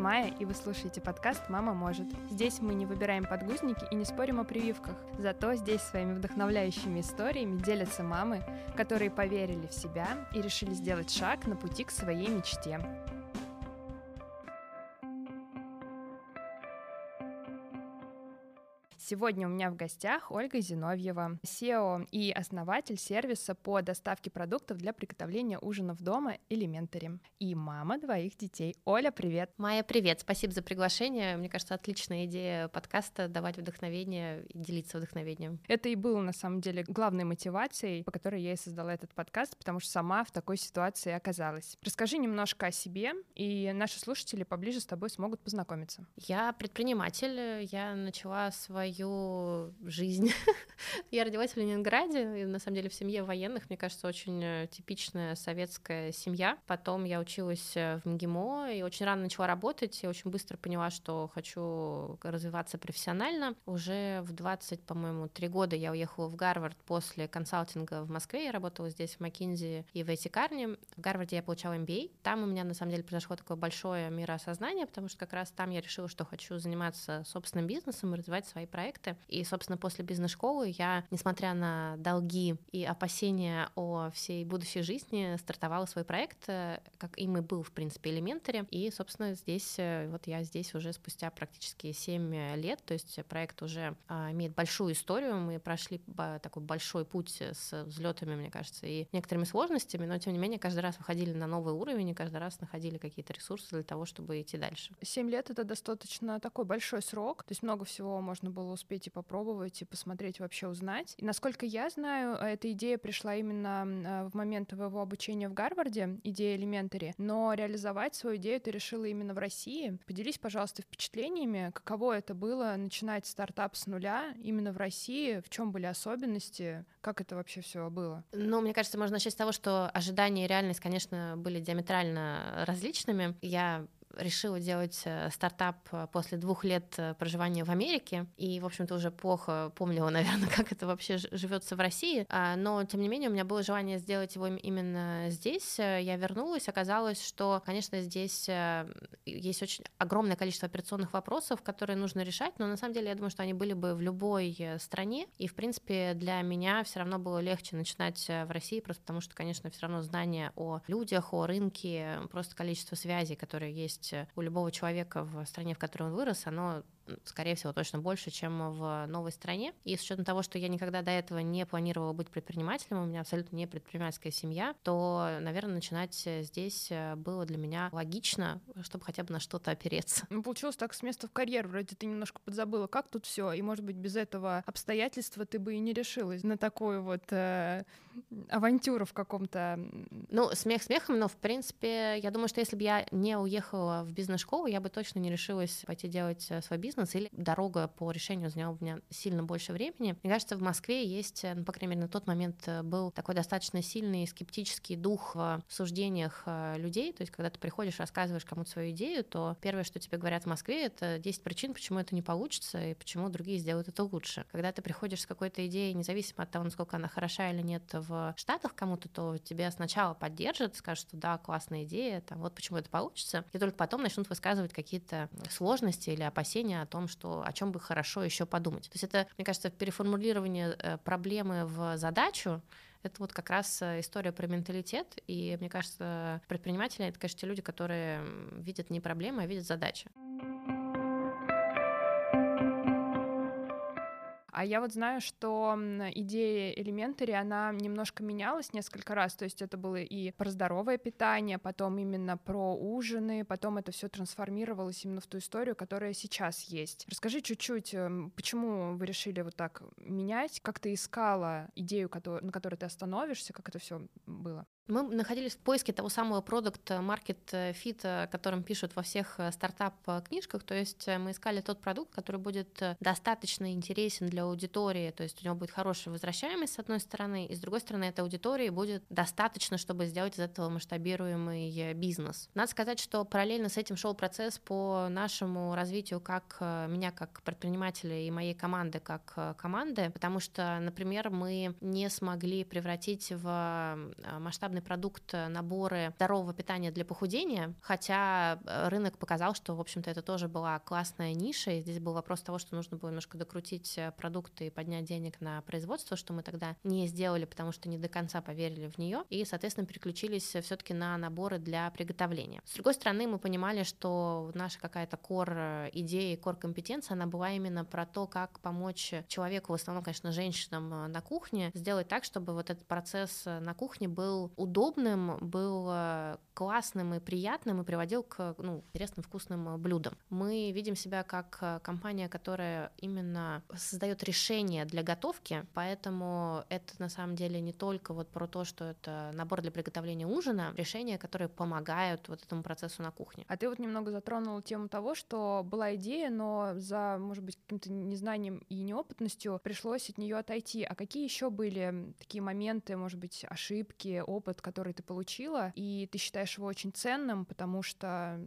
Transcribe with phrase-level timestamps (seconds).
[0.00, 2.06] Майя, и вы слушаете подкаст «Мама может».
[2.30, 4.96] Здесь мы не выбираем подгузники и не спорим о прививках.
[5.18, 8.42] Зато здесь своими вдохновляющими историями делятся мамы,
[8.78, 12.80] которые поверили в себя и решили сделать шаг на пути к своей мечте.
[19.10, 24.92] Сегодня у меня в гостях Ольга Зиновьева, SEO и основатель сервиса по доставке продуктов для
[24.92, 28.76] приготовления ужинов дома Elementary и мама двоих детей.
[28.84, 29.50] Оля, привет!
[29.56, 30.20] Майя, привет!
[30.20, 31.36] Спасибо за приглашение.
[31.36, 35.58] Мне кажется, отличная идея подкаста— давать вдохновение и делиться вдохновением.
[35.66, 39.56] Это и было, на самом деле, главной мотивацией, по которой я и создала этот подкаст,
[39.58, 41.76] потому что сама в такой ситуации оказалась.
[41.82, 46.06] Расскажи немножко о себе, и наши слушатели поближе с тобой смогут познакомиться.
[46.14, 47.66] Я предприниматель.
[47.72, 50.32] Я начала свою свою жизнь.
[51.10, 54.66] я родилась в Ленинграде, и на самом деле в семье военных, мне кажется, очень э,
[54.70, 56.58] типичная советская семья.
[56.66, 60.90] Потом я училась э, в МГИМО и очень рано начала работать, и очень быстро поняла,
[60.90, 63.54] что хочу развиваться профессионально.
[63.66, 68.52] Уже в 20, по-моему, три года я уехала в Гарвард после консалтинга в Москве, я
[68.52, 70.76] работала здесь в Маккинзи и в Эйтикарне.
[70.96, 72.10] В Гарварде я получала MBA.
[72.22, 75.70] Там у меня, на самом деле, произошло такое большое мироосознание, потому что как раз там
[75.70, 79.16] я решила, что хочу заниматься собственным бизнесом и развивать свои проекты проекты.
[79.28, 85.86] И, собственно, после бизнес-школы я, несмотря на долги и опасения о всей будущей жизни, стартовала
[85.86, 88.66] свой проект, э, как им и был, в принципе, Elementary.
[88.70, 93.62] И, собственно, здесь, э, вот я здесь уже спустя практически 7 лет, то есть проект
[93.62, 96.00] уже а, имеет большую историю, мы прошли
[96.42, 100.80] такой большой путь с взлетами, мне кажется, и некоторыми сложностями, но, тем не менее, каждый
[100.80, 104.56] раз выходили на новый уровень и каждый раз находили какие-то ресурсы для того, чтобы идти
[104.56, 104.92] дальше.
[105.02, 109.10] Семь лет— это достаточно такой большой срок, то есть много всего можно было успеть и
[109.10, 111.14] попробовать, и посмотреть, вообще узнать.
[111.18, 116.18] И насколько я знаю, эта идея пришла именно а, в момент твоего обучения в Гарварде,
[116.24, 119.98] идея Elementary, но реализовать свою идею ты решила именно в России.
[120.06, 125.72] Поделись, пожалуйста, впечатлениями, каково это было начинать стартап с нуля именно в России, в чем
[125.72, 128.24] были особенности, как это вообще все было?
[128.32, 133.34] Ну, мне кажется, можно начать с того, что ожидания и реальность, конечно, были диаметрально различными.
[133.42, 133.86] Я
[134.16, 138.94] решила делать э, стартап э, после двух лет э, проживания в Америке, и, в общем-то,
[138.94, 143.28] уже плохо помнила, наверное, как это вообще живется в России, а, но, тем не менее,
[143.28, 145.78] у меня было желание сделать его именно здесь.
[145.78, 148.48] Я вернулась, оказалось, что, конечно, здесь
[149.24, 153.30] есть очень огромное количество операционных вопросов, которые нужно решать, но, на самом деле, я думаю,
[153.30, 157.38] что они были бы в любой стране, и, в принципе, для меня все равно было
[157.38, 162.20] легче начинать в России, просто потому что, конечно, все равно знания о людях, о рынке,
[162.30, 166.14] просто количество связей, которые есть есть э, у любого человека в стране, в которой он
[166.14, 166.82] вырос, оно
[167.24, 169.72] скорее всего, точно больше, чем в новой стране.
[169.84, 173.20] И с учетом того, что я никогда до этого не планировала быть предпринимателем, у меня
[173.20, 179.24] абсолютно не предпринимательская семья, то, наверное, начинать здесь э, было для меня логично, чтобы хотя
[179.24, 180.26] бы на что-то опереться.
[180.30, 183.62] Ну, получилось так с места в карьеру, вроде ты немножко подзабыла, как тут все, и,
[183.62, 187.84] может быть, без этого обстоятельства ты бы и не решилась на такую вот э,
[188.48, 189.78] авантюру в каком-то...
[190.28, 194.12] Ну, смех смехом, но, в принципе, я думаю, что если бы я не уехала в
[194.12, 198.10] бизнес-школу, я бы точно не решилась пойти делать э, свой бизнес, бизнес, или дорога по
[198.10, 200.16] решению заняла у меня сильно больше времени.
[200.22, 203.34] Мне кажется, в Москве есть, ну, по крайней мере, на тот момент э, был такой
[203.36, 207.12] достаточно сильный скептический дух в суждениях э, людей.
[207.12, 210.46] То есть, когда ты приходишь, рассказываешь кому-то свою идею, то первое, что тебе говорят в
[210.46, 214.44] Москве, это 10 причин, почему это не получится и почему другие сделают это лучше.
[214.50, 218.34] Когда ты приходишь с какой-то идеей, независимо от того, насколько она хороша или нет в
[218.36, 222.90] Штатах кому-то, то тебя сначала поддержат, скажут, что да, классная идея, там, вот почему это
[222.90, 227.80] получится, и только потом начнут высказывать какие-то сложности или опасения том, что о чем бы
[227.80, 228.84] хорошо еще подумать.
[228.84, 232.62] То есть это, мне кажется, переформулирование э, проблемы в задачу,
[233.02, 237.46] это вот как раз э, история про менталитет, и мне кажется, предприниматели— это, конечно, те
[237.46, 238.20] люди, которые
[238.52, 240.10] видят не проблемы, а видят задачи.
[244.52, 245.74] А я вот знаю, что
[246.14, 251.58] идея Elementary, она немножко менялась несколько раз, то есть это было и про здоровое питание,
[251.58, 257.06] потом именно про ужины, потом это все трансформировалось именно в ту историю, которая сейчас есть.
[257.08, 262.10] Расскажи чуть-чуть, эм, почему вы решили вот так менять, как ты искала идею,
[262.42, 264.66] на которой ты остановишься, как это все было?
[264.90, 269.52] Мы находились в поиске того самого продукта market fit, о котором пишут во всех э,
[269.52, 275.12] стартап-книжках, то есть э, мы искали тот продукт, который будет э, достаточно интересен для аудитории,
[275.12, 278.20] то есть у него будет хорошая возвращаемость с одной стороны, и с другой стороны этой
[278.20, 282.48] аудитории будет достаточно, чтобы сделать из этого масштабируемый бизнес.
[282.54, 288.20] Надо сказать, что параллельно с этим шел процесс по нашему развитию как меня как предпринимателя
[288.20, 293.96] и моей команды как команды, потому что, например, мы не смогли превратить в
[294.38, 299.80] масштабный уникальный продукт э, наборы здорового питания для похудения, хотя э, рынок показал, что, в
[299.80, 303.38] общем-то, это тоже была классная ниша, и здесь был вопрос того, что нужно было немножко
[303.38, 307.98] докрутить продукты и поднять денег на производство, что мы тогда не сделали, потому что не
[307.98, 312.60] до конца поверили в нее, и, соответственно, переключились все-таки на наборы для приготовления.
[312.64, 315.50] С другой стороны, мы понимали, что наша какая-то кор
[315.92, 321.12] идея, кор компетенция, она была именно про то, как помочь человеку, в основном, конечно, женщинам
[321.12, 325.90] на кухне, сделать так, чтобы вот этот процесс на кухне был удобным, был
[326.60, 330.12] классным и приятным и приводил к ну, интересным вкусным блюдам.
[330.28, 337.08] Мы видим себя как э, компания, которая именно создает решения для готовки, поэтому это на
[337.08, 341.48] самом деле не только вот про то, что это набор для приготовления ужина, решения, которые
[341.48, 343.46] помогают вот этому процессу на кухне.
[343.48, 347.90] А ты вот немного затронула тему того, что была идея, но за, может быть, каким-то
[347.90, 350.84] незнанием и неопытностью пришлось от нее отойти.
[350.84, 356.18] А какие еще были такие моменты, может быть, ошибки, опыт, который ты получила, и ты
[356.18, 358.40] считаешь его очень ценным, потому что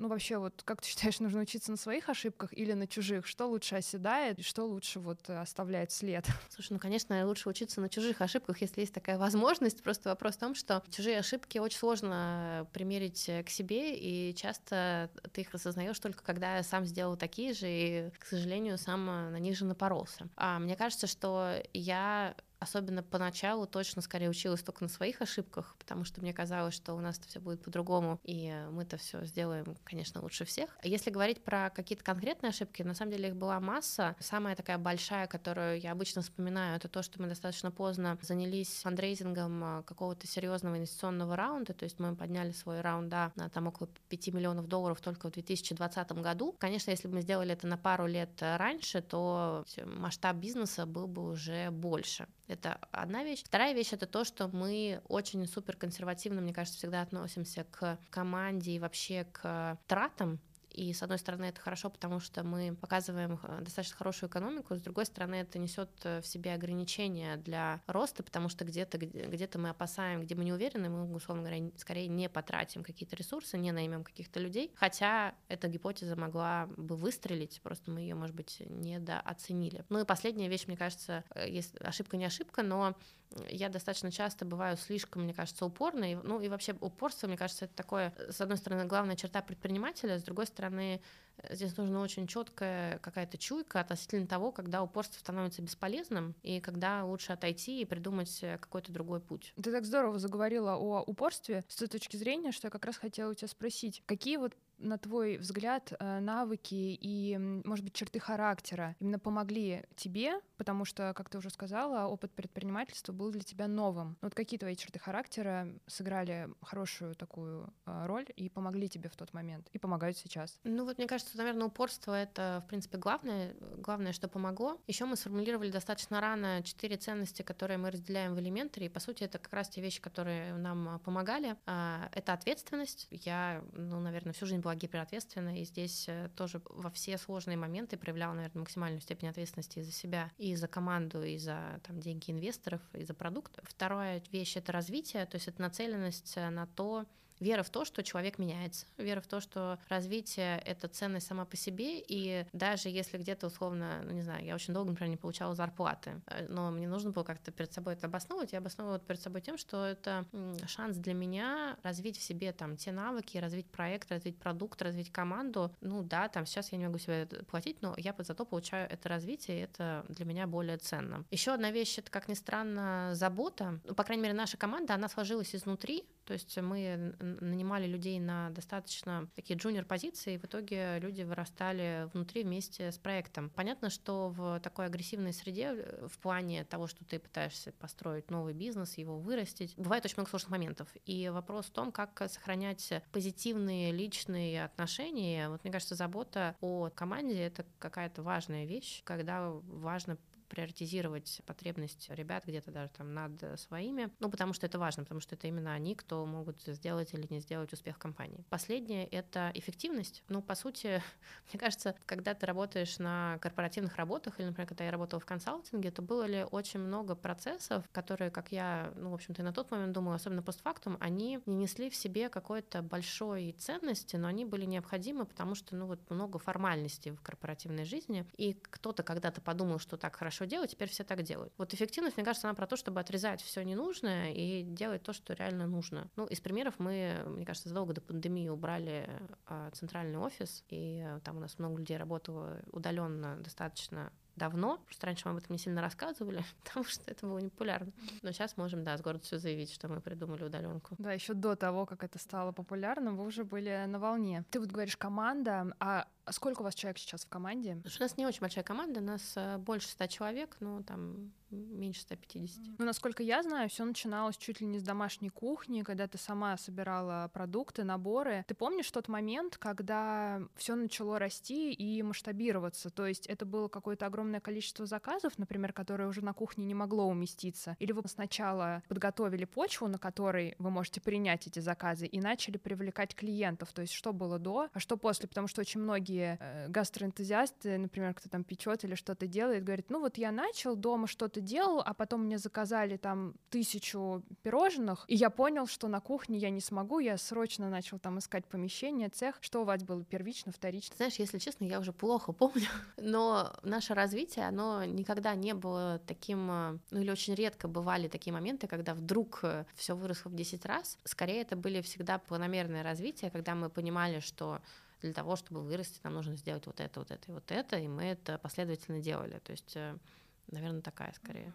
[0.00, 3.26] ну, вообще, вот как ты считаешь, нужно учиться на своих ошибках или на чужих?
[3.26, 6.24] Что лучше оседает, что лучше вот оставляет след?
[6.48, 9.82] Слушай, ну, конечно, лучше учиться на чужих ошибках, если есть такая возможность.
[9.82, 15.42] Просто вопрос в том, что чужие ошибки очень сложно примерить к себе, и часто ты
[15.42, 19.66] их осознаешь только когда сам сделал такие же, и, к сожалению, сам на них же
[19.66, 20.30] напоролся.
[20.36, 26.04] А мне кажется, что я особенно поначалу точно скорее училась только на своих ошибках, потому
[26.04, 29.76] что мне казалось, что у нас это все будет по-другому, и мы это все сделаем,
[29.84, 30.70] конечно, лучше всех.
[30.82, 34.14] Если говорить про какие-то конкретные ошибки, на самом деле их была масса.
[34.20, 39.82] Самая такая большая, которую я обычно вспоминаю, это то, что мы достаточно поздно занялись фандрейзингом
[39.84, 44.28] какого-то серьезного инвестиционного раунда, то есть мы подняли свой раунд да, на там около 5
[44.28, 46.54] миллионов долларов только в 2020 году.
[46.58, 51.24] Конечно, если бы мы сделали это на пару лет раньше, то масштаб бизнеса был бы
[51.30, 52.28] уже больше.
[52.50, 53.44] Это одна вещь.
[53.44, 58.72] Вторая вещь— это то, что мы очень супер консервативно, мне кажется, всегда относимся к команде
[58.72, 60.40] и вообще к тратам
[60.80, 64.80] и с одной стороны это хорошо, потому что мы показываем э, достаточно хорошую экономику, с
[64.80, 69.68] другой стороны это несет э, в себе ограничения для роста, потому что где-то где-то мы
[69.68, 74.04] опасаем, где мы не уверены, мы, условно говоря, скорее не потратим какие-то ресурсы, не наймем
[74.04, 79.84] каких-то людей, хотя эта гипотеза могла бы выстрелить, просто мы ее, может быть, недооценили.
[79.90, 82.96] Ну и последняя вещь, мне кажется, э, есть ошибка не ошибка, но
[83.48, 86.16] я достаточно часто бываю слишком, мне кажется, упорной.
[86.16, 90.22] Ну и вообще упорство, мне кажется, это такое, с одной стороны, главная черта предпринимателя, с
[90.22, 90.69] другой стороны,
[91.48, 97.32] здесь нужна очень четкая какая-то чуйка относительно того, когда упорство становится бесполезным и когда лучше
[97.32, 99.52] отойти и придумать какой-то другой путь.
[99.56, 103.30] Ты так здорово заговорила о упорстве с той точки зрения, что я как раз хотела
[103.30, 108.96] у тебя спросить, какие вот на твой взгляд, э, навыки и, может быть, черты характера
[109.00, 114.16] именно помогли тебе, потому что, как ты уже сказала, опыт предпринимательства был для тебя новым.
[114.20, 119.32] Вот какие твои черты характера сыграли хорошую такую э, роль и помогли тебе в тот
[119.32, 120.58] момент, и помогают сейчас?
[120.64, 124.80] Ну вот мне кажется, наверное, упорство— это, в принципе, главное, главное, что помогло.
[124.86, 129.24] Еще мы сформулировали достаточно рано четыре ценности, которые мы разделяем в элементаре, и, по сути,
[129.24, 131.56] это как раз те вещи, которые нам помогали.
[131.66, 133.06] А, это ответственность.
[133.10, 137.56] Я, ну, наверное, всю жизнь была была гиперответственна, и здесь э, тоже во все сложные
[137.56, 142.00] моменты проявляла, наверное, максимальную степень ответственности и за себя, и за команду, и за там,
[142.00, 143.58] деньги инвесторов, и за продукт.
[143.64, 147.06] Вторая вещь— это развитие, то есть это нацеленность э, на то,
[147.40, 151.56] вера в то, что человек меняется, вера в то, что развитие— это ценность сама по
[151.56, 155.54] себе, и даже если где-то условно, ну не знаю, я очень долго, например, не получала
[155.54, 159.40] зарплаты, э, но мне нужно было как-то перед собой это обосновывать, я обосновывала перед собой
[159.40, 160.24] тем, что это
[160.66, 165.74] шанс для меня развить в себе там те навыки, развить проект, развить продукт, развить команду.
[165.80, 169.60] Ну да, там сейчас я не могу себе платить, но я зато получаю это развитие,
[169.60, 171.24] и это для меня более ценно.
[171.30, 173.80] Еще одна вещь, это, как ни странно, забота.
[173.84, 178.50] Ну, по крайней мере, наша команда, она сложилась изнутри, то есть мы нанимали людей на
[178.50, 183.50] достаточно такие джуниор-позиции, и в итоге люди вырастали внутри вместе с проектом.
[183.50, 188.54] Понятно, что в такой агрессивной среде, э, в плане того, что ты пытаешься построить новый
[188.54, 190.88] бизнес, его вырастить, бывает очень много сложных моментов.
[191.04, 195.48] И вопрос в том, как сохранять позитивные личные отношения.
[195.48, 200.16] Вот мне кажется, забота о команде— это какая-то важная вещь, когда важно
[200.50, 205.34] приоритизировать потребность ребят где-то даже там над своими, ну, потому что это важно, потому что
[205.34, 208.44] это именно они, кто могут сделать или не сделать успех компании.
[208.50, 210.22] Последнее— это эффективность.
[210.28, 211.02] Ну, по сути,
[211.52, 215.90] мне кажется, когда ты работаешь на корпоративных работах, или, например, когда я работала в консалтинге,
[215.90, 219.92] то было ли очень много процессов, которые, как я, ну, в общем-то, на тот момент
[219.92, 225.24] думала, особенно постфактум, они не несли в себе какой-то большой ценности, но они были необходимы,
[225.24, 230.16] потому что, ну, вот много формальностей в корпоративной жизни, и кто-то когда-то подумал, что так
[230.16, 231.52] хорошо хорошо делаю, теперь все так делают.
[231.58, 235.34] Вот эффективность, мне кажется, она про то, чтобы отрезать все ненужное и делать то, что
[235.34, 236.08] реально нужно.
[236.16, 239.08] Ну, из примеров мы, мне кажется, задолго до пандемии убрали
[239.46, 244.78] а, центральный офис, и а, там у нас много людей работало удаленно достаточно давно.
[244.86, 247.92] Просто раньше мы об этом не сильно рассказывали, потому что это было не популярно.
[248.22, 250.94] Но сейчас можем, да, с гордостью заявить, что мы придумали удаленку.
[250.98, 254.44] Да, еще до того, как это стало популярным, вы уже были на волне.
[254.50, 257.80] Ты вот говоришь команда, а сколько у вас человек сейчас в команде?
[257.98, 262.02] У нас не очень большая команда, у нас э, больше ста человек, но там меньше
[262.02, 262.62] 150.
[262.78, 266.56] Ну, насколько я знаю, все начиналось чуть ли не с домашней кухни, когда ты сама
[266.56, 268.44] собирала продукты, наборы.
[268.46, 272.90] Ты помнишь тот момент, когда все начало расти и масштабироваться?
[272.90, 277.06] То есть это было какое-то огромное количество заказов, например, которые уже на кухне не могло
[277.06, 277.76] уместиться?
[277.78, 283.14] Или вы сначала подготовили почву, на которой вы можете принять эти заказы, и начали привлекать
[283.14, 283.72] клиентов?
[283.72, 285.28] То есть что было до, а что после?
[285.28, 290.00] Потому что очень многие э, гастроэнтузиасты, например, кто там печет или что-то делает, говорят, ну
[290.00, 295.14] вот я начал дома что-то что делал, а потом мне заказали там тысячу пирожных, и
[295.14, 299.36] я понял, что на кухне я не смогу, я срочно начал там искать помещение, цех.
[299.40, 300.96] Что у вас было первично, вторично?
[300.96, 306.50] Знаешь, если честно, я уже плохо помню, но наше развитие, оно никогда не было таким,
[306.50, 310.64] э, ну или очень редко бывали такие моменты, когда вдруг э, все выросло в 10
[310.66, 310.98] раз.
[311.04, 314.60] Скорее, это были всегда планомерное развитие, когда мы понимали, что
[315.00, 317.88] для того, чтобы вырасти, нам нужно сделать вот это, вот это и вот это, и
[317.88, 319.38] мы это последовательно делали.
[319.38, 319.96] То есть э,
[320.50, 321.52] Наверное, такая скорее.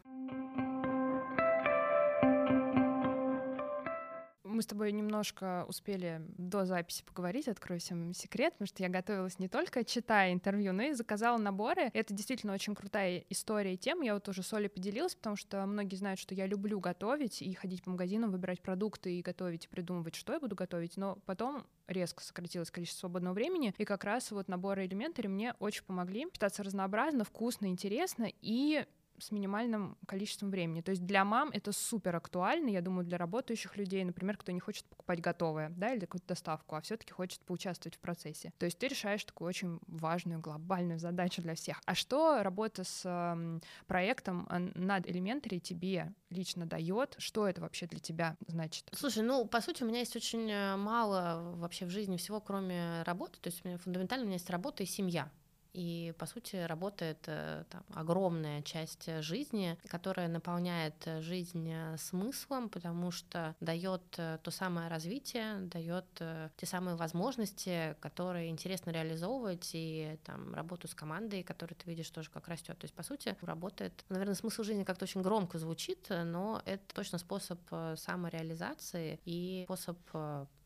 [4.55, 9.37] Мы с тобой немножко успели до записи поговорить, открою всем секрет, потому что я готовилась
[9.37, 11.91] не только читая интервью, но и заказала наборы.
[11.93, 14.05] Это действительно очень крутая история и тема.
[14.05, 17.53] Я вот уже с Олей поделилась, потому что многие знают, что я люблю готовить и
[17.53, 20.95] ходить по магазинам, выбирать продукты и готовить, и придумывать, что я буду готовить.
[20.95, 25.83] Но потом резко сократилось количество свободного времени, и как раз вот наборы элементари мне очень
[25.83, 28.85] помогли питаться разнообразно, вкусно, интересно и
[29.19, 30.81] с минимальным количеством времени.
[30.81, 34.59] То есть для мам это супер актуально, я думаю, для работающих людей, например, кто не
[34.59, 38.53] хочет покупать готовое, да, или какую-то доставку, а все-таки хочет поучаствовать в процессе.
[38.57, 41.81] То есть ты решаешь такую очень важную глобальную задачу для всех.
[41.85, 47.15] А что работа с проектом над Elementary тебе лично дает?
[47.17, 48.89] Что это вообще для тебя значит?
[48.93, 53.03] Слушай, ну, по сути, у меня есть очень э, мало вообще в жизни всего, кроме
[53.03, 53.39] работы.
[53.39, 55.31] То есть фундаментально у меня есть работа и семья.
[55.75, 63.11] И, по сути, работает э, там, огромная часть жизни, которая наполняет жизнь э, смыслом, потому
[63.11, 70.55] что дает э, то самое развитие, дает те самые возможности, которые интересно реализовывать, и там
[70.55, 72.77] работу с командой, которую ты видишь тоже как растет.
[72.77, 77.17] То есть, по сути, работает, наверное, смысл жизни как-то очень громко звучит, но это точно
[77.17, 77.59] способ
[77.95, 79.97] самореализации и способ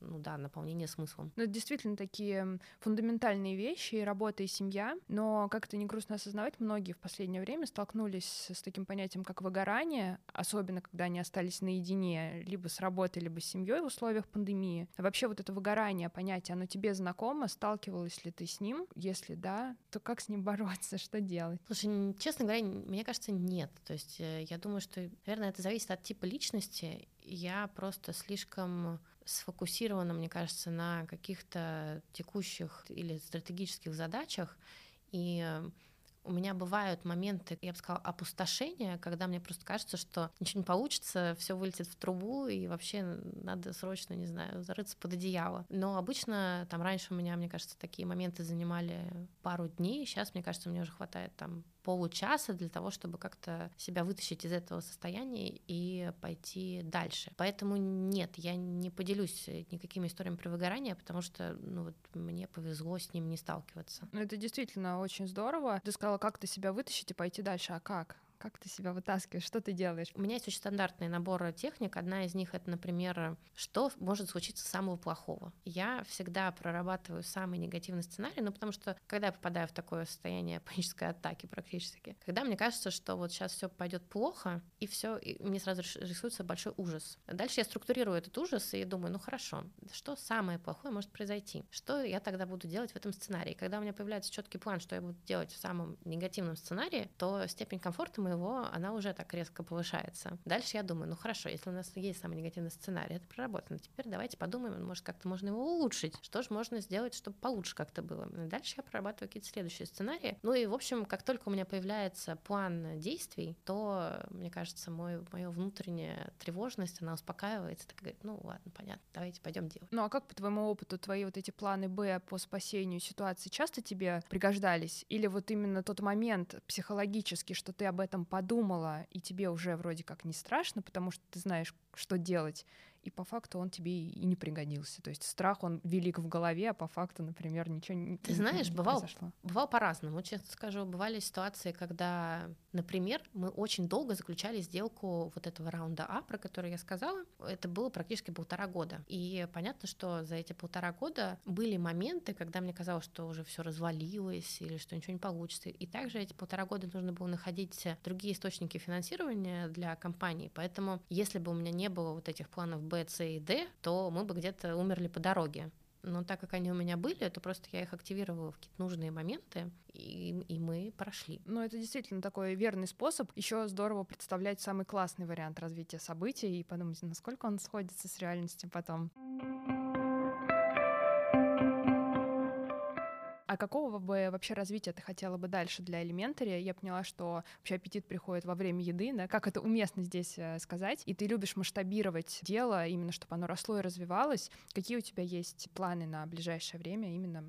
[0.01, 1.31] ну да, наполнения смыслом.
[1.35, 6.59] Ну, это действительно такие фундаментальные вещи, и работа, и семья, но как-то не грустно осознавать,
[6.59, 12.43] многие в последнее время столкнулись с таким понятием, как выгорание, особенно когда они остались наедине
[12.43, 14.87] либо с работой, либо с семьей в условиях пандемии.
[14.97, 17.47] А вообще вот это выгорание, понятие, оно тебе знакомо?
[17.47, 18.85] Сталкивалась ли ты с ним?
[18.95, 20.97] Если да, то как с ним бороться?
[20.97, 21.61] Что делать?
[21.67, 23.71] Слушай, честно говоря, мне кажется, нет.
[23.85, 27.07] То есть э, я думаю, что, наверное, это зависит от типа личности.
[27.21, 34.57] Я просто слишком сфокусирована, мне кажется, на каких-то текущих или стратегических задачах,
[35.11, 35.69] и э,
[36.23, 40.65] у меня бывают моменты, я бы сказала, опустошения, когда мне просто кажется, что ничего не
[40.65, 43.01] получится, все вылетит в трубу, и вообще
[43.41, 45.65] надо срочно, не знаю, зарыться под одеяло.
[45.69, 50.43] Но обычно там раньше у меня, мне кажется, такие моменты занимали пару дней, сейчас, мне
[50.43, 55.59] кажется, мне уже хватает там получаса для того, чтобы как-то себя вытащить из этого состояния
[55.65, 57.31] и пойти дальше.
[57.35, 62.99] Поэтому нет, я не поделюсь никакими историями про выгорание, потому что ну, вот мне повезло
[62.99, 64.07] с ним не сталкиваться.
[64.11, 65.81] Ну, это действительно очень здорово.
[65.83, 67.73] Ты сказала, как ты себя вытащить и пойти дальше.
[67.73, 68.17] А как?
[68.39, 69.43] Как ты себя вытаскиваешь?
[69.43, 70.11] Что ты делаешь?
[70.15, 71.97] У меня есть очень стандартный набор техник.
[71.97, 75.51] Одна из них— это, например, что может случиться самого плохого.
[75.65, 80.59] Я всегда прорабатываю самый негативный сценарий, ну, потому что, когда я попадаю в такое состояние
[80.65, 85.41] панической атаки практически, когда мне кажется, что вот сейчас все пойдет плохо, и все, и
[85.43, 87.17] мне сразу рисуется большой ужас.
[87.27, 91.65] Дальше я структурирую этот ужас и думаю, ну хорошо, что самое плохое может произойти?
[91.71, 93.53] Что я тогда буду делать в этом сценарии?
[93.53, 97.45] Когда у меня появляется четкий план, что я буду делать в самом негативном сценарии, то
[97.47, 100.37] степень комфорта моего, она уже так резко повышается.
[100.45, 103.79] Дальше я думаю, ну хорошо, если у нас есть самый негативный сценарий, это проработано.
[103.79, 106.15] Теперь давайте подумаем, может, как-то можно его улучшить.
[106.21, 108.29] Что же можно сделать, чтобы получше как-то было?
[108.43, 110.37] И дальше я прорабатываю какие-то следующие сценарии.
[110.43, 115.23] Ну и, в общем, как только у меня появляется план действий, то, мне кажется, мой,
[115.31, 119.89] моя внутренняя тревожность, она успокаивается, так говорит, ну ладно, понятно, давайте пойдем делать.
[119.91, 123.81] Ну а как по твоему опыту твои вот эти планы Б по спасению ситуации часто
[123.81, 125.05] тебе пригождались?
[125.09, 130.03] Или вот именно тот момент психологически, что ты об этом подумала, и тебе уже вроде
[130.03, 132.65] как не страшно, потому что ты знаешь, что делать,
[133.03, 135.01] и по факту он тебе и не пригодился.
[135.01, 138.69] То есть страх, он велик в голове, а по факту, например, ничего не Ты знаешь,
[138.69, 139.03] не бывал,
[139.43, 140.21] бывал по-разному.
[140.21, 146.21] Честно скажу, бывали ситуации, когда, например, мы очень долго заключали сделку вот этого раунда А,
[146.21, 147.23] про который я сказала.
[147.47, 149.03] Это было практически полтора года.
[149.07, 153.63] И понятно, что за эти полтора года были моменты, когда мне казалось, что уже все
[153.63, 155.69] развалилось или что ничего не получится.
[155.69, 160.51] И также эти полтора года нужно было находить другие источники финансирования для компании.
[160.53, 164.09] Поэтому, если бы у меня не было вот этих планов Б, С и Д, то
[164.11, 165.71] мы бы где-то умерли по дороге.
[166.03, 169.11] Но так как они у меня были, то просто я их активировала в какие-то нужные
[169.11, 171.41] моменты, и, и мы прошли.
[171.45, 173.31] Ну, это действительно такой верный способ.
[173.35, 178.69] Еще здорово представлять самый классный вариант развития событий и подумать, насколько он сходится с реальностью
[178.69, 179.11] потом.
[183.49, 186.61] А какого бы вообще развития ты хотела бы дальше для Elementary?
[186.61, 189.27] Я поняла, что вообще аппетит приходит во время еды, да?
[189.27, 191.01] Как это уместно здесь э, сказать?
[191.07, 194.51] И ты любишь масштабировать дело, именно чтобы оно росло и развивалось.
[194.71, 197.43] Какие у тебя есть планы на ближайшее время именно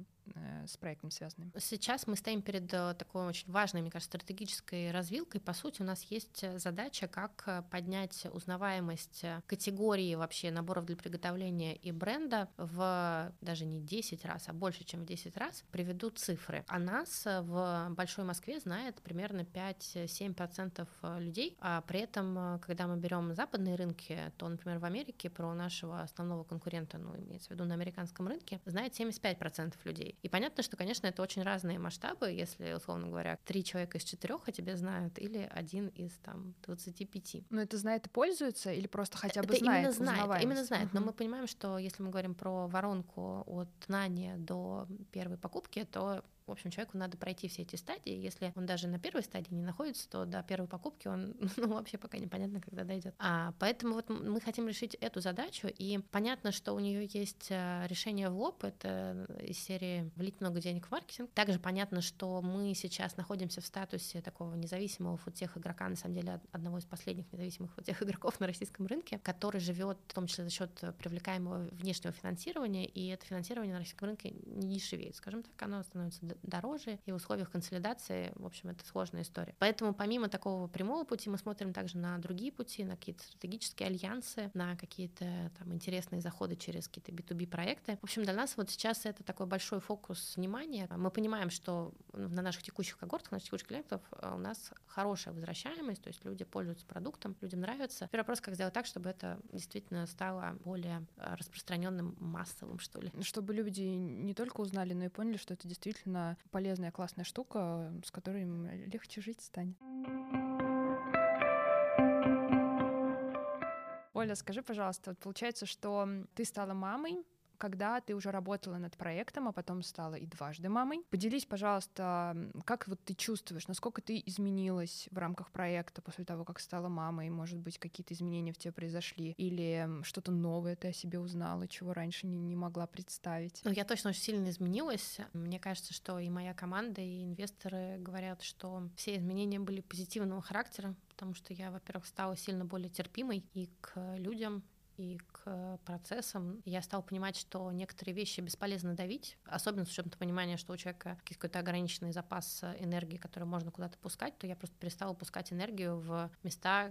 [0.66, 1.52] с проектом связанным.
[1.58, 5.40] Сейчас мы стоим перед э, такой очень важной, мне кажется, стратегической развилкой.
[5.40, 11.76] По сути, у нас есть э, задача, как поднять узнаваемость категории вообще наборов для приготовления
[11.76, 15.64] и бренда в даже не 10 раз, а больше, чем в 10 раз.
[15.70, 16.64] Приведу цифры.
[16.68, 20.86] О нас в Большой Москве знает примерно 5-7%
[21.18, 26.02] людей, а при этом, когда мы берем западные рынки, то, например, в Америке про нашего
[26.02, 30.18] основного конкурента, ну, имеется в виду на американском рынке, знает 75% людей.
[30.22, 34.48] И понятно, что, конечно, это очень разные масштабы, если, условно говоря, три человека из четырех
[34.48, 37.36] о тебе знают, или один из там 25.
[37.50, 39.84] Но это знает и пользуется, или просто хотя бы это знает?
[39.84, 40.88] Именно знает, именно знает.
[40.88, 40.94] Uh-huh.
[40.94, 46.24] Но мы понимаем, что если мы говорим про воронку от знания до первой покупки, то
[46.50, 48.12] в общем, человеку надо пройти все эти стадии.
[48.12, 51.96] Если он даже на первой стадии не находится, то до первой покупки он ну, вообще
[51.96, 53.14] пока непонятно, когда дойдет.
[53.18, 57.86] А, поэтому вот мы хотим решить эту задачу, и понятно, что у нее есть э,
[57.86, 61.30] решение в лоб, это из серии влить много денег в маркетинг.
[61.34, 66.40] Также понятно, что мы сейчас находимся в статусе такого независимого фудтех игрока, на самом деле
[66.50, 70.50] одного из последних независимых фудтех игроков на российском рынке, который живет в том числе за
[70.50, 75.82] счет привлекаемого внешнего финансирования, и это финансирование на российском рынке не дешевеет, скажем так, оно
[75.82, 79.54] становится дороже, и в условиях консолидации, в общем, это сложная история.
[79.58, 84.50] Поэтому помимо такого прямого пути мы смотрим также на другие пути, на какие-то стратегические альянсы,
[84.54, 87.98] на какие-то там интересные заходы через какие-то B2B проекты.
[88.00, 90.88] В общем, для нас вот сейчас это такой большой фокус внимания.
[90.96, 95.34] Мы понимаем, что на наших текущих когортах, на наших текущих клиентов э, у нас хорошая
[95.34, 98.06] возвращаемость, то есть люди пользуются продуктом, людям нравится.
[98.06, 103.10] Теперь вопрос, как сделать так, чтобы это действительно стало более э, распространенным, массовым, что ли.
[103.22, 106.19] Чтобы люди не только узнали, но и поняли, что это действительно
[106.50, 108.44] полезная, классная штука, с которой
[108.86, 109.76] легче жить станет.
[114.12, 117.24] Оля, скажи, пожалуйста, вот получается, что ты стала мамой,
[117.60, 121.04] когда ты уже работала над проектом, а потом стала и дважды мамой.
[121.10, 126.58] Поделись, пожалуйста, как вот ты чувствуешь, насколько ты изменилась в рамках проекта после того, как
[126.58, 127.28] стала мамой?
[127.28, 129.34] Может быть, какие-то изменения в тебе произошли?
[129.36, 133.60] Или что-то новое ты о себе узнала, чего раньше не, не могла представить?
[133.64, 135.18] Ну, я точно очень сильно изменилась.
[135.34, 140.94] Мне кажется, что и моя команда, и инвесторы говорят, что все изменения были позитивного характера,
[141.10, 144.64] потому что я, во-первых, стала сильно более терпимой и к людям,
[145.00, 150.58] и к процессам, я стала понимать, что некоторые вещи бесполезно давить, особенно с учетом понимания,
[150.58, 155.14] что у человека какой-то ограниченный запас энергии, который можно куда-то пускать, то я просто перестала
[155.14, 156.90] пускать энергию в места,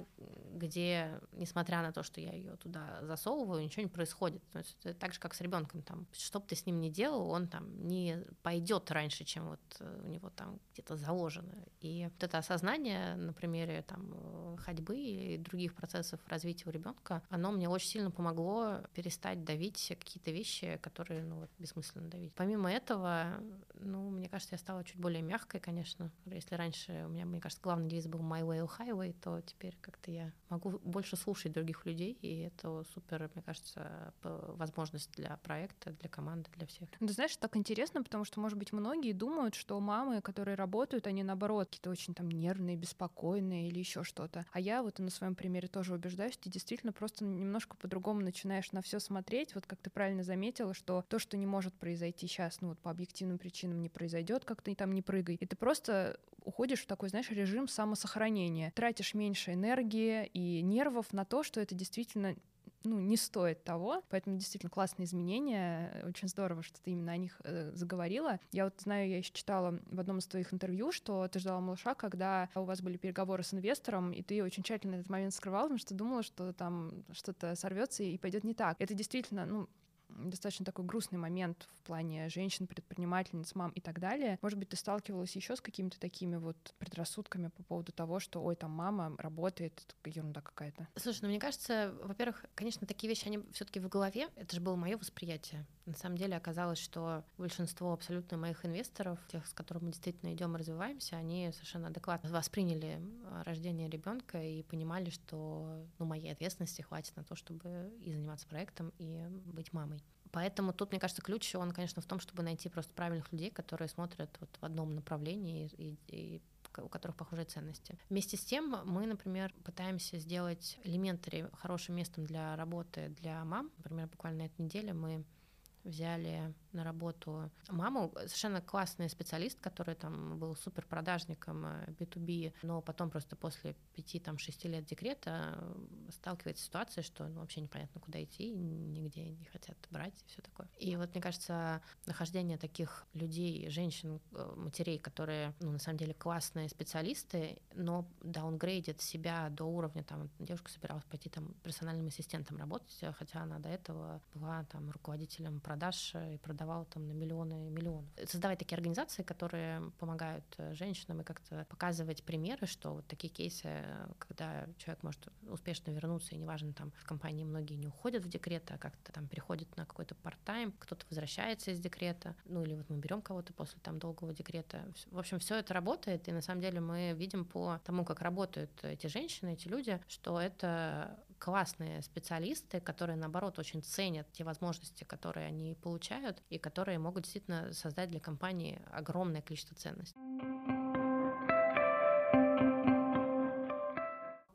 [0.53, 4.41] где, несмотря на то, что я ее туда засовываю, ничего не происходит.
[4.51, 6.89] То есть это так же, как с ребенком, там, что бы ты с ним ни
[6.89, 11.53] делал, он там не пойдет раньше, чем вот э, у него там где-то заложено.
[11.79, 17.51] И вот это осознание на примере там ходьбы и других процессов развития у ребенка, оно
[17.51, 22.33] мне очень сильно сильно помогло перестать давить какие-то вещи, которые, ну, вот, бессмысленно давить.
[22.33, 26.11] Помимо этого, ну, мне кажется, я стала чуть более мягкой, конечно.
[26.25, 29.77] Если раньше у меня, мне кажется, главный девиз был my way or highway, то теперь
[29.81, 35.91] как-то я могу больше слушать других людей, и это супер, мне кажется, возможность для проекта,
[35.91, 36.89] для команды, для всех.
[36.99, 41.23] Ты знаешь, так интересно, потому что, может быть, многие думают, что мамы, которые работают, они
[41.23, 44.45] наоборот какие-то очень там нервные, беспокойные или еще что-то.
[44.53, 48.81] А я вот на своем примере тоже убеждаюсь, ты действительно просто немножко по-другому начинаешь на
[48.81, 49.55] все смотреть.
[49.55, 52.91] Вот как ты правильно заметила, что то, что не может произойти сейчас, ну вот по
[52.91, 55.35] объективным причинам не произойдет, как ты там не прыгай.
[55.39, 58.71] И ты просто уходишь в такой, знаешь, режим самосохранения.
[58.75, 62.35] Тратишь меньше энергии и нервов на то, что это действительно
[62.83, 64.03] ну, не стоит того.
[64.09, 66.03] Поэтому действительно классные изменения.
[66.07, 68.39] Очень здорово, что ты именно о них э, заговорила.
[68.51, 71.95] Я вот знаю, я еще читала в одном из твоих интервью, что ты ждала малыша,
[71.95, 75.79] когда у вас были переговоры с инвестором, и ты очень тщательно этот момент скрывала, потому
[75.79, 78.77] что думала, что там что-то сорвется и пойдет не так.
[78.79, 79.69] Это действительно, ну,
[80.09, 84.37] достаточно такой грустный момент в плане женщин, предпринимательниц, мам и так далее.
[84.41, 88.55] Может быть, ты сталкивалась еще с какими-то такими вот предрассудками по поводу того, что, ой,
[88.55, 90.87] там мама работает, ерунда какая-то.
[90.95, 94.27] Слушай, ну мне кажется, во-первых, конечно, такие вещи, они все-таки в голове.
[94.35, 95.65] Это же было мое восприятие.
[95.89, 100.55] На самом деле оказалось, что большинство абсолютно моих инвесторов, тех, с которыми мы действительно идем
[100.55, 106.83] и развиваемся, они совершенно адекватно восприняли а, рождение ребенка и понимали, что ну, моей ответственности
[106.83, 110.03] хватит на то, чтобы и заниматься проектом, и быть мамой.
[110.31, 113.89] Поэтому тут, мне кажется, ключ, он, конечно, в том, чтобы найти просто правильных людей, которые
[113.89, 116.41] смотрят вот в одном направлении и, и
[116.77, 117.97] у которых похожие ценности.
[118.09, 123.71] Вместе с тем мы, например, пытаемся сделать элементари хорошим местом для работы для мам.
[123.77, 125.25] Например, буквально на этой неделе мы
[125.83, 132.81] взяли на работу маму, совершенно классный специалист, который там был супер продажником B2B, э, но
[132.81, 137.61] потом просто после пяти там шести лет декрета э, сталкивается с ситуацией, что ну, вообще
[137.61, 140.67] непонятно, куда идти, нигде не хотят брать и все такое.
[140.77, 146.13] И вот мне кажется, нахождение таких людей, женщин, э, матерей, которые, ну, на самом деле
[146.13, 153.03] классные специалисты, но даунгрейдят себя до уровня, там, девушка собиралась пойти там персональным ассистентом работать,
[153.17, 157.69] хотя она до этого была там руководителем продаж и продаж продавал там на миллионы и
[157.69, 158.05] миллионов.
[158.25, 163.69] Создавать такие организации, которые помогают э, женщинам и как-то показывать примеры, что вот такие кейсы,
[164.17, 168.69] когда человек может успешно вернуться, и неважно, там в компании многие не уходят в декрет,
[168.71, 172.97] а как-то там переходят на какой-то парт-тайм, кто-то возвращается из декрета, ну или вот мы
[172.97, 174.83] берем кого-то после там долгого декрета.
[175.11, 178.71] В общем, все это работает, и на самом деле мы видим по тому, как работают
[178.83, 185.47] эти женщины, эти люди, что это классные специалисты, которые, наоборот, очень ценят те возможности, которые
[185.47, 190.19] они получают, и которые могут действительно создать для компании огромное количество ценностей.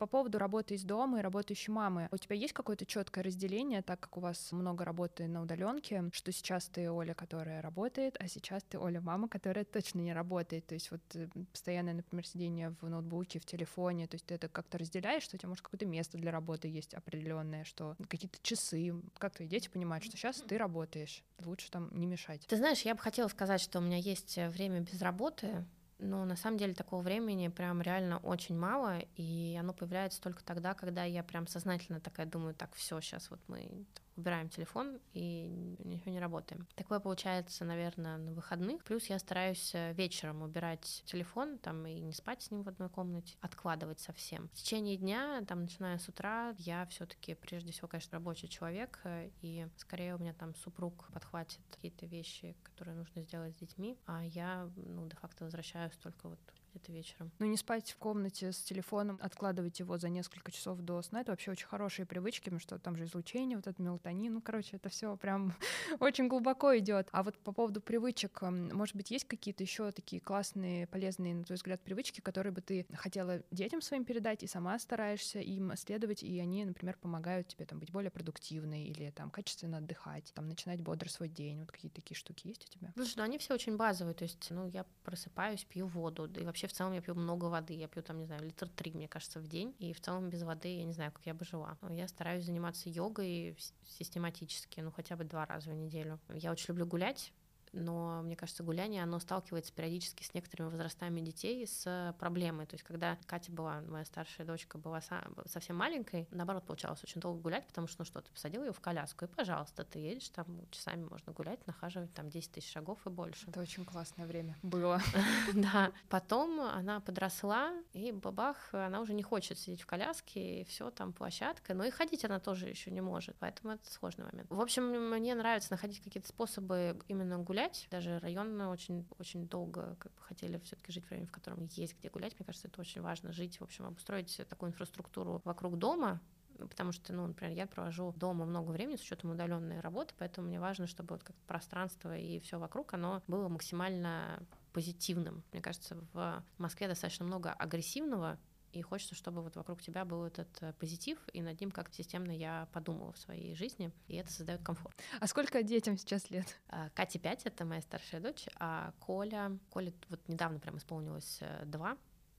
[0.05, 3.99] По поводу работы из дома и работающей мамы, у тебя есть какое-то четкое разделение, так
[3.99, 8.61] как у вас много работы на удаленке, что сейчас ты Оля, которая работает, а сейчас
[8.61, 10.67] ты Оля мама, которая точно не работает.
[10.67, 14.47] То есть вот э, постоянное, например, сидение в ноутбуке, в телефоне, то есть ты это
[14.47, 18.93] как-то разделяешь, что у тебя может какое-то место для работы есть определенное, что какие-то часы,
[19.17, 22.45] как твои дети понимают, что сейчас ты работаешь, лучше там не мешать.
[22.45, 25.65] Ты знаешь, я бы хотела сказать, что у меня есть э, время без работы,
[25.99, 30.73] но на самом деле такого времени прям реально очень мало, и оно появляется только тогда,
[30.73, 36.11] когда я прям сознательно такая думаю, так, все, сейчас вот мы убираем телефон и ничего
[36.11, 36.67] не работаем.
[36.75, 38.83] Такое получается, наверное, на выходных.
[38.83, 42.89] Плюс я стараюсь э, вечером убирать телефон, там и не спать с ним в одной
[42.89, 44.49] комнате, откладывать совсем.
[44.49, 49.29] В течение дня, там, начиная с утра, я все-таки прежде всего, конечно, рабочий человек, э,
[49.41, 54.23] и скорее у меня там супруг подхватит какие-то вещи, которые нужно сделать с детьми, а
[54.23, 56.39] я, ну, де-факто возвращаюсь только вот
[56.75, 57.31] где-то вечером.
[57.39, 61.31] Ну, не спать в комнате с телефоном, откладывать его за несколько часов до сна, это
[61.31, 64.89] вообще очень хорошие привычки, потому что там же излучение, вот это мелатонин, ну, короче, это
[64.89, 65.53] все прям
[65.99, 67.07] очень глубоко идет.
[67.11, 71.55] А вот по поводу привычек, может быть, есть какие-то еще такие классные, полезные, на твой
[71.55, 76.39] взгляд, привычки, которые бы ты хотела детям своим передать и сама стараешься им следовать, и
[76.39, 81.09] они, например, помогают тебе там быть более продуктивной или там качественно отдыхать, там начинать бодро
[81.09, 82.91] свой день, вот какие-то такие штуки есть у тебя?
[82.95, 86.64] Слушай, ну они все очень базовые, то есть, ну, я просыпаюсь, пью воду, и вообще
[86.65, 87.73] вообще в целом я пью много воды.
[87.73, 89.75] Я пью там, не знаю, литр три, мне кажется, в день.
[89.79, 91.77] И в целом без воды я не знаю, как я бы жила.
[91.89, 96.19] Я стараюсь заниматься йогой систематически, ну хотя бы два раза в неделю.
[96.29, 97.33] Я очень люблю гулять,
[97.73, 102.65] но мне кажется, гуляние, оно сталкивается периодически с некоторыми возрастами детей с проблемой.
[102.65, 105.01] То есть, когда Катя была, моя старшая дочка была
[105.45, 108.79] совсем маленькой, наоборот, получалось очень долго гулять, потому что, ну что, ты посадил ее в
[108.79, 113.09] коляску, и, пожалуйста, ты едешь, там часами можно гулять, нахаживать там 10 тысяч шагов и
[113.09, 113.49] больше.
[113.49, 115.01] Это очень классное время было.
[115.53, 115.91] Да.
[116.09, 121.13] Потом она подросла, и бабах, она уже не хочет сидеть в коляске, и все там
[121.13, 124.49] площадка, но и ходить она тоже еще не может, поэтому это сложный момент.
[124.49, 127.54] В общем, мне нравится находить какие-то способы именно гулять,
[127.89, 131.97] даже районно очень, очень долго как бы, хотели все-таки жить в районе, в котором есть
[131.97, 136.21] где гулять, мне кажется, это очень важно жить, в общем, обустроить такую инфраструктуру вокруг дома,
[136.57, 140.59] потому что, ну, например, я провожу дома много времени с учетом удаленной работы, поэтому мне
[140.59, 144.41] важно, чтобы вот как пространство и все вокруг, оно было максимально
[144.71, 145.43] позитивным.
[145.51, 148.37] Мне кажется, в Москве достаточно много агрессивного,
[148.75, 152.31] и хочется, чтобы вот вокруг тебя был этот э, позитив, и над ним как-то системно
[152.31, 154.95] я подумала в своей жизни, и это создает комфорт.
[155.19, 156.59] А сколько детям сейчас лет?
[156.67, 161.91] А, Кате 5, это моя старшая дочь, а Коля, Коля вот недавно прям исполнилось 2,
[161.91, 161.95] э,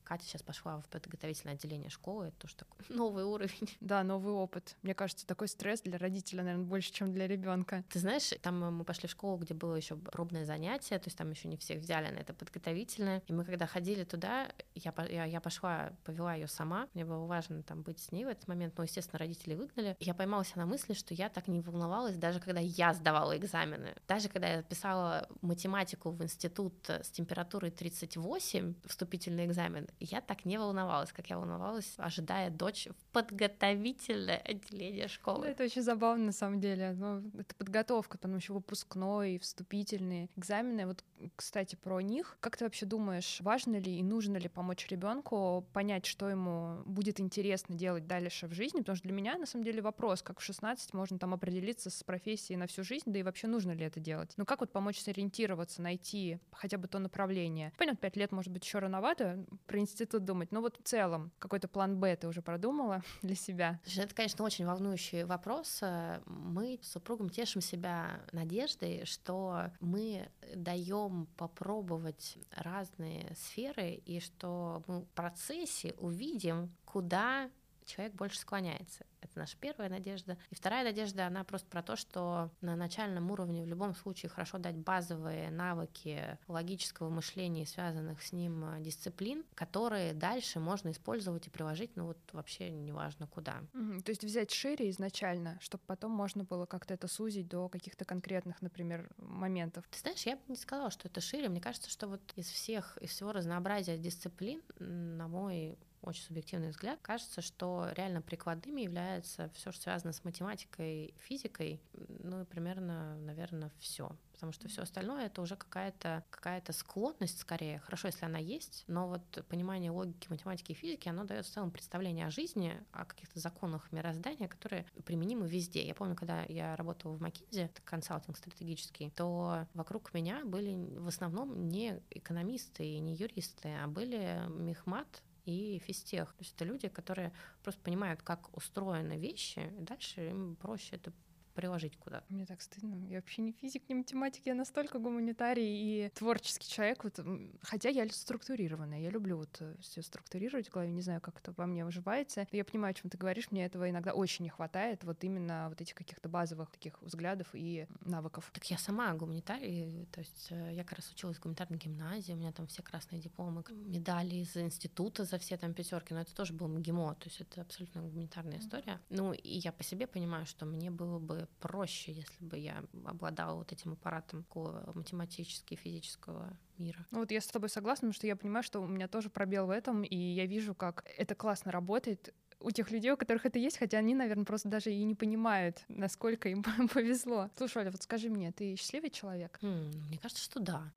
[0.06, 3.68] Катя сейчас пошла в подготовительное отделение школы, это тоже такой новый уровень.
[3.80, 4.76] Да, новый опыт.
[4.82, 7.84] Мне кажется, такой стресс для родителя, наверное, больше, чем для ребенка.
[7.90, 11.30] Ты знаешь, там мы пошли в школу, где было еще пробное занятие, то есть там
[11.30, 13.20] еще не всех взяли на это подготовительное.
[13.26, 16.88] И мы когда ходили туда, я, я, я пошла, повела ее сама.
[16.94, 19.96] Мне было важно там быть с ней в этот момент, но, естественно, родители выгнали.
[19.98, 23.96] Я поймалась на мысли, что я так не волновалась, даже когда я сдавала экзамены.
[24.06, 30.58] Даже когда я писала математику в институт с температурой 38, вступительный экзамен, я так не
[30.58, 35.46] волновалась, как я волновалась, ожидая дочь в подготовительное отделение школы.
[35.46, 36.92] Ну, это очень забавно, на самом деле.
[36.92, 40.86] Ну, это подготовка, потом еще выпускной, вступительные экзамены.
[40.86, 41.04] Вот,
[41.36, 42.36] кстати, про них.
[42.40, 47.20] Как ты вообще думаешь, важно ли и нужно ли помочь ребенку понять, что ему будет
[47.20, 48.78] интересно делать дальше в жизни?
[48.78, 52.02] Потому что для меня, на самом деле, вопрос, как в 16 можно там определиться с
[52.02, 54.32] профессией на всю жизнь, да и вообще нужно ли это делать?
[54.36, 57.72] Ну, как вот помочь сориентироваться, найти хотя бы то направление?
[57.78, 61.68] Понятно, 5 лет, может быть, еще рановато, про институт думать, но вот в целом какой-то
[61.68, 63.80] план Б ты уже продумала для себя?
[63.96, 65.82] Это, конечно, очень волнующий вопрос.
[66.26, 71.05] Мы с супругом тешим себя надеждой, что мы даем
[71.36, 77.50] попробовать разные сферы и что мы в процессе увидим, куда
[77.84, 79.06] человек больше склоняется.
[79.36, 80.38] Это наша первая надежда.
[80.50, 84.56] И вторая надежда, она просто про то, что на начальном уровне в любом случае хорошо
[84.56, 91.50] дать базовые навыки логического мышления, связанных с ним э, дисциплин, которые дальше можно использовать и
[91.50, 93.62] приложить, ну вот вообще неважно куда.
[93.74, 98.06] Угу, то есть взять шире изначально, чтобы потом можно было как-то это сузить до каких-то
[98.06, 99.84] конкретных, например, моментов.
[99.90, 101.50] Ты знаешь, я бы не сказала, что это шире.
[101.50, 106.98] Мне кажется, что вот из всех, из всего разнообразия дисциплин, на мой очень субъективный взгляд,
[107.02, 113.70] кажется, что реально прикладными является все, что связано с математикой, физикой, ну и примерно, наверное,
[113.78, 114.10] все.
[114.32, 117.78] Потому что все остальное это уже какая-то какая склонность скорее.
[117.78, 121.70] Хорошо, если она есть, но вот понимание логики, математики и физики, оно дает в целом
[121.70, 125.86] представление о жизни, о каких-то законах мироздания, которые применимы везде.
[125.86, 131.68] Я помню, когда я работала в Макинзе, консалтинг стратегический, то вокруг меня были в основном
[131.68, 136.34] не экономисты и не юристы, а были мехмат, и физтех.
[136.34, 137.32] То есть это люди, которые
[137.62, 141.12] просто понимают, как устроены вещи, и дальше им проще это
[141.56, 142.24] приложить куда-то.
[142.28, 142.94] Мне так стыдно.
[143.08, 147.02] Я вообще не физик, не математик, я настолько гуманитарий и творческий человек.
[147.02, 147.18] Вот,
[147.62, 151.52] хотя я структурированная, я люблю вот э, все структурировать в голове, не знаю, как это
[151.56, 152.46] во мне выживается.
[152.52, 155.80] Я понимаю, о чем ты говоришь, мне этого иногда очень не хватает, вот именно вот
[155.80, 158.50] этих каких-то базовых таких взглядов и навыков.
[158.52, 162.36] Так я сама гуманитарий, то есть э, я как раз училась в гуманитарной гимназии, у
[162.36, 166.52] меня там все красные дипломы, медали из института за все там пятерки, но это тоже
[166.52, 169.00] был МГИМО, то есть это абсолютно гуманитарная история.
[169.08, 173.56] Ну и я по себе понимаю, что мне было бы проще, если бы я обладала
[173.56, 177.06] вот этим аппаратом такого математически физического мира.
[177.10, 179.66] Ну вот я с тобой согласна, потому что я понимаю, что у меня тоже пробел
[179.66, 183.58] в этом, и я вижу, как это классно работает у тех людей, у которых это
[183.58, 187.50] есть, хотя они, наверное, просто даже и не понимают, насколько им повезло.
[187.56, 189.58] Слушай, Оля, вот скажи мне, ты счастливый человек?
[189.62, 190.92] Хм, мне кажется, что да.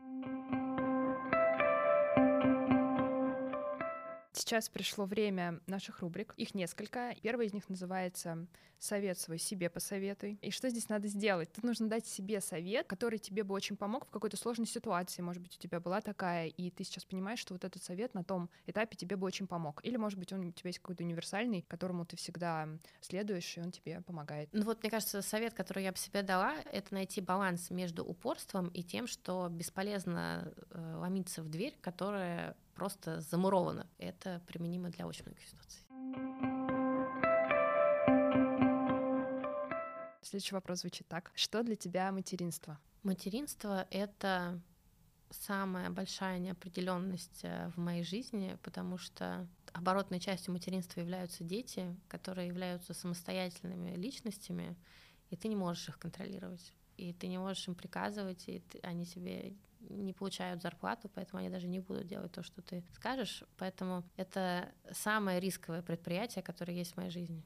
[4.39, 6.33] Сейчас пришло время наших рубрик.
[6.37, 7.13] Их несколько.
[7.21, 8.47] Первая из них называется
[8.79, 10.39] «Совет свой себе посоветуй».
[10.41, 11.51] И что здесь надо сделать?
[11.51, 15.21] Тут нужно дать себе совет, который тебе бы очень помог в какой-то сложной ситуации.
[15.21, 18.23] Может быть, у тебя была такая, и ты сейчас понимаешь, что вот этот совет на
[18.23, 19.81] том этапе тебе бы очень помог.
[19.83, 22.69] Или, может быть, он у тебя есть какой-то универсальный, которому ты всегда
[23.01, 24.47] следуешь, и он тебе помогает.
[24.53, 28.69] Ну вот, мне кажется, совет, который я бы себе дала, это найти баланс между упорством
[28.69, 33.85] и тем, что бесполезно э, ломиться в дверь, которая просто замуровано.
[33.97, 35.81] Это применимо для очень многих ситуаций.
[40.21, 41.31] Следующий вопрос звучит так.
[41.35, 42.79] Что для тебя материнство?
[43.03, 44.61] Материнство— это
[45.29, 52.47] самая большая неопределенность э, в моей жизни, потому что оборотной частью материнства являются дети, которые
[52.47, 54.77] являются самостоятельными личностями,
[55.29, 59.05] и ты не можешь их контролировать, и ты не можешь им приказывать, и ты, они
[59.05, 59.53] себе
[59.89, 63.43] не получают зарплату, поэтому они даже не будут делать то, что ты скажешь.
[63.57, 67.43] Поэтому это самое рисковое предприятие, которое есть в моей жизни.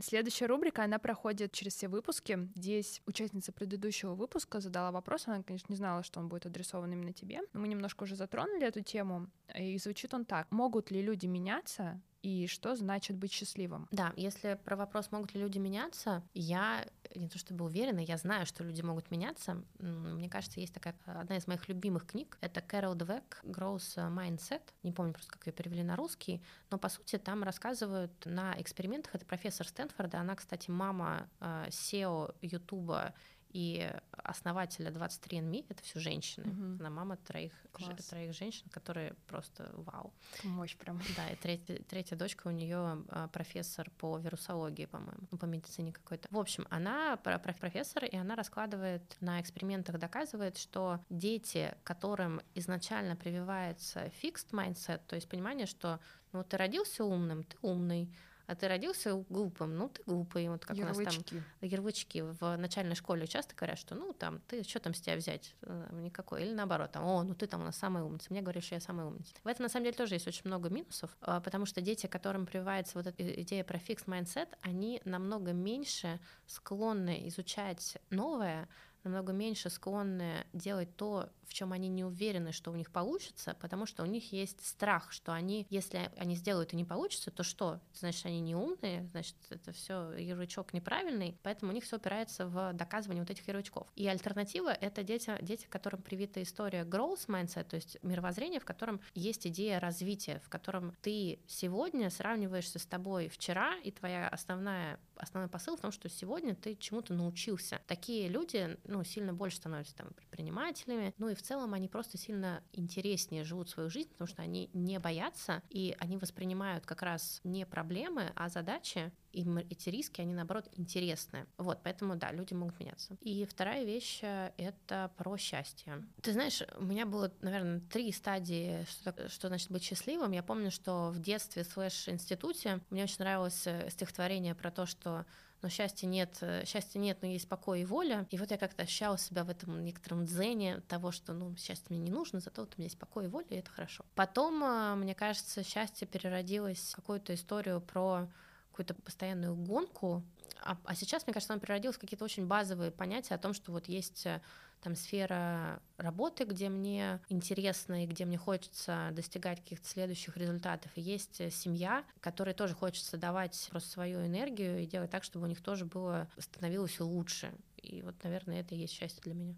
[0.00, 2.48] Следующая рубрика, она проходит через все выпуски.
[2.54, 7.12] Здесь участница предыдущего выпуска задала вопрос, она, конечно, не знала, что он будет адресован именно
[7.12, 10.50] тебе, но мы немножко уже затронули эту тему, и звучит он так.
[10.50, 13.86] Могут ли люди меняться, и что значит быть счастливым.
[13.92, 16.84] Да, если про вопрос, могут ли люди меняться, я
[17.18, 19.62] не то чтобы уверена, я знаю, что люди могут меняться.
[19.78, 24.92] Мне кажется, есть такая одна из моих любимых книг, это Кэрол Двек «Growth Mindset», не
[24.92, 29.26] помню просто, как ее перевели на русский, но по сути там рассказывают на экспериментах, это
[29.26, 33.14] профессор Стэнфорда, она, кстати, мама э, SEO Ютуба
[33.56, 36.46] и основателя 23andMe это все женщины.
[36.46, 36.80] Угу.
[36.80, 40.12] Она мама троих, ж, троих женщин, которые просто вау.
[40.44, 41.00] Мощь прям.
[41.16, 45.90] Да, и третья, третья дочка у нее а, профессор по вирусологии, по-моему, ну, по медицине
[45.90, 46.28] какой-то.
[46.30, 54.12] В общем, она профессор, и она раскладывает на экспериментах, доказывает, что дети, которым изначально прививается
[54.22, 55.98] fixed mindset, то есть понимание, что
[56.32, 58.14] ну, ты родился умным, ты умный,
[58.46, 60.48] а ты родился глупым, ну ты глупый.
[60.48, 61.00] Вот как ярлычки.
[61.00, 64.94] у нас там ярлычки в начальной школе часто говорят, что ну там ты что там
[64.94, 68.02] с тебя взять, э, никакой, или наоборот, там, о, ну ты там у нас самый
[68.02, 69.34] умница, мне говоришь, что я самый умница.
[69.42, 72.46] В этом на самом деле тоже есть очень много минусов, а, потому что дети, которым
[72.46, 78.68] прививается вот эта идея про fixed mindset, они намного меньше склонны изучать новое,
[79.06, 83.86] намного меньше склонны делать то, в чем они не уверены, что у них получится, потому
[83.86, 87.80] что у них есть страх, что они, если они сделают и не получится, то что?
[87.94, 92.72] Значит, они не умные, значит, это все ярлычок неправильный, поэтому у них все опирается в
[92.72, 93.86] доказывание вот этих ярлычков.
[93.94, 99.00] И альтернатива— это дети, дети, которым привита история growth mindset, то есть мировоззрение, в котором
[99.14, 105.48] есть идея развития, в котором ты сегодня сравниваешься с тобой вчера, и твоя основная, основной
[105.48, 107.80] посыл в том, что сегодня ты чему-то научился.
[107.86, 112.62] Такие люди, ну, сильно больше становятся там предпринимателями, ну и в целом они просто сильно
[112.72, 117.66] интереснее живут свою жизнь, потому что они не боятся, и они воспринимают как раз не
[117.66, 121.46] проблемы, а задачи, и эти риски, они, наоборот, интересны.
[121.58, 123.16] Вот, поэтому, да, люди могут меняться.
[123.20, 126.02] И вторая вещь э,— это про счастье.
[126.22, 130.32] Ты знаешь, у меня было, наверное, три стадии, что, что значит быть счастливым.
[130.32, 135.26] Я помню, что в детстве слэш-институте мне очень нравилось э, стихотворение про то, что
[135.62, 138.26] но счастья нет, э, счастья нет, но есть покой и воля.
[138.30, 141.98] И вот я как-то ощущала себя в этом некотором дзене того, что, ну, счастье мне
[141.98, 144.04] не нужно, зато вот у меня есть покой и воля, и это хорошо.
[144.14, 148.28] Потом, мне кажется, счастье переродилось в какую-то историю про
[148.76, 150.22] какую-то постоянную гонку,
[150.62, 153.72] а, а сейчас, мне кажется, оно переродилось в какие-то очень базовые понятия о том, что
[153.72, 154.40] вот есть э,
[154.82, 160.90] там сфера работы, где мне интересно и где мне хочется достигать каких-то следующих результатов.
[160.94, 165.46] И есть э, семья, которой тоже хочется давать просто свою энергию и делать так, чтобы
[165.46, 167.52] у них тоже было становилось лучше.
[167.76, 169.54] И вот, наверное, это и есть счастье для меня.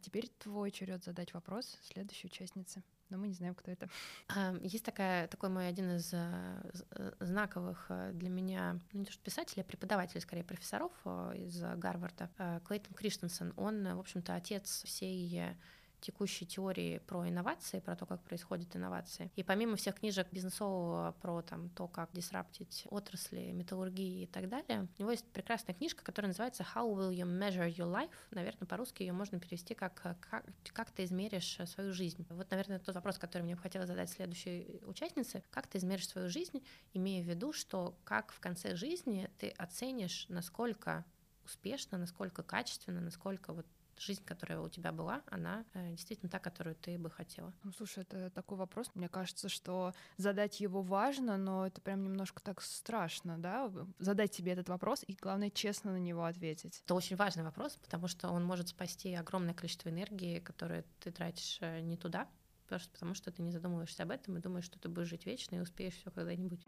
[0.00, 3.88] Теперь твой черед задать вопрос следующей участнице но мы не знаем, кто это.
[4.62, 9.12] Есть такая, такой мой один из э, э, знаковых э, для меня, ну не то
[9.12, 10.92] что писателей, а преподавателей, скорее, профессоров
[11.34, 12.30] из Гарварда,
[12.64, 13.52] Клейтон Криштенсен.
[13.56, 15.56] Он, в общем-то, отец всей
[16.00, 19.30] текущей теории про инновации, про то, как происходят инновации.
[19.36, 24.88] И помимо всех книжек бизнесового про там, то, как дисраптить отрасли, металлургии и так далее,
[24.98, 29.02] у него есть прекрасная книжка, которая называется «How will you measure your life?» Наверное, по-русски
[29.02, 33.42] ее можно перевести как, как «Как ты измеришь свою жизнь?» Вот, наверное, тот вопрос, который
[33.42, 35.42] мне бы хотелось задать следующей участнице.
[35.50, 36.62] Как ты измеришь свою жизнь,
[36.94, 41.04] имея в виду, что как в конце жизни ты оценишь, насколько
[41.44, 43.66] успешно, насколько качественно, насколько вот
[44.00, 47.52] жизнь, которая у тебя была, она э, действительно та, которую ты бы хотела?
[47.62, 48.90] Ну, слушай, это такой вопрос.
[48.94, 54.52] Мне кажется, что задать его важно, но это прям немножко так страшно, да, задать себе
[54.52, 56.82] этот вопрос и, главное, честно на него ответить.
[56.84, 61.58] Это очень важный вопрос, потому что он может спасти огромное количество энергии, которое ты тратишь
[61.60, 62.28] э, не туда,
[62.68, 65.56] просто потому что ты не задумываешься об этом и думаешь, что ты будешь жить вечно
[65.56, 66.64] и успеешь все когда-нибудь.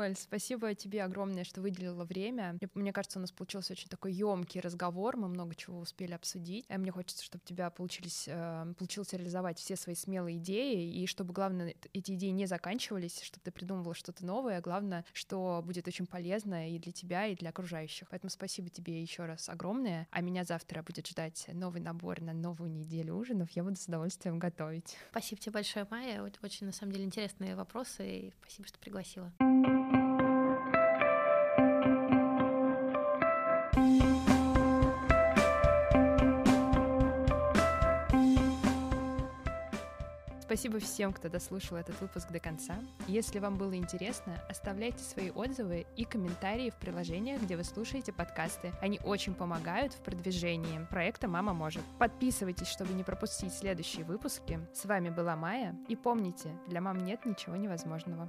[0.00, 2.58] Оль, спасибо тебе огромное, что выделила время.
[2.74, 6.64] Мне, кажется, у нас получился очень такой емкий разговор, мы много чего успели обсудить.
[6.68, 11.06] И мне хочется, чтобы у тебя получились, э, получилось реализовать все свои смелые идеи, и
[11.06, 16.06] чтобы, главное, эти идеи не заканчивались, чтобы ты придумывала что-то новое, главное, что будет очень
[16.06, 18.08] полезно и для тебя, и для окружающих.
[18.08, 20.08] Поэтому спасибо тебе еще раз огромное.
[20.10, 23.50] А меня завтра будет ждать новый набор на новую неделю ужинов.
[23.50, 24.96] Я буду с удовольствием готовить.
[25.10, 26.22] Спасибо тебе большое, Майя.
[26.42, 29.30] Очень, на самом деле, интересные вопросы, и спасибо, что пригласила.
[40.50, 42.74] Спасибо всем, кто дослушал этот выпуск до конца.
[43.06, 48.72] Если вам было интересно, оставляйте свои отзывы и комментарии в приложениях, где вы слушаете подкасты.
[48.80, 51.84] Они очень помогают в продвижении проекта «Мама может».
[52.00, 54.58] Подписывайтесь, чтобы не пропустить следующие выпуски.
[54.74, 55.76] С вами была Майя.
[55.86, 58.28] И помните, для мам нет ничего невозможного.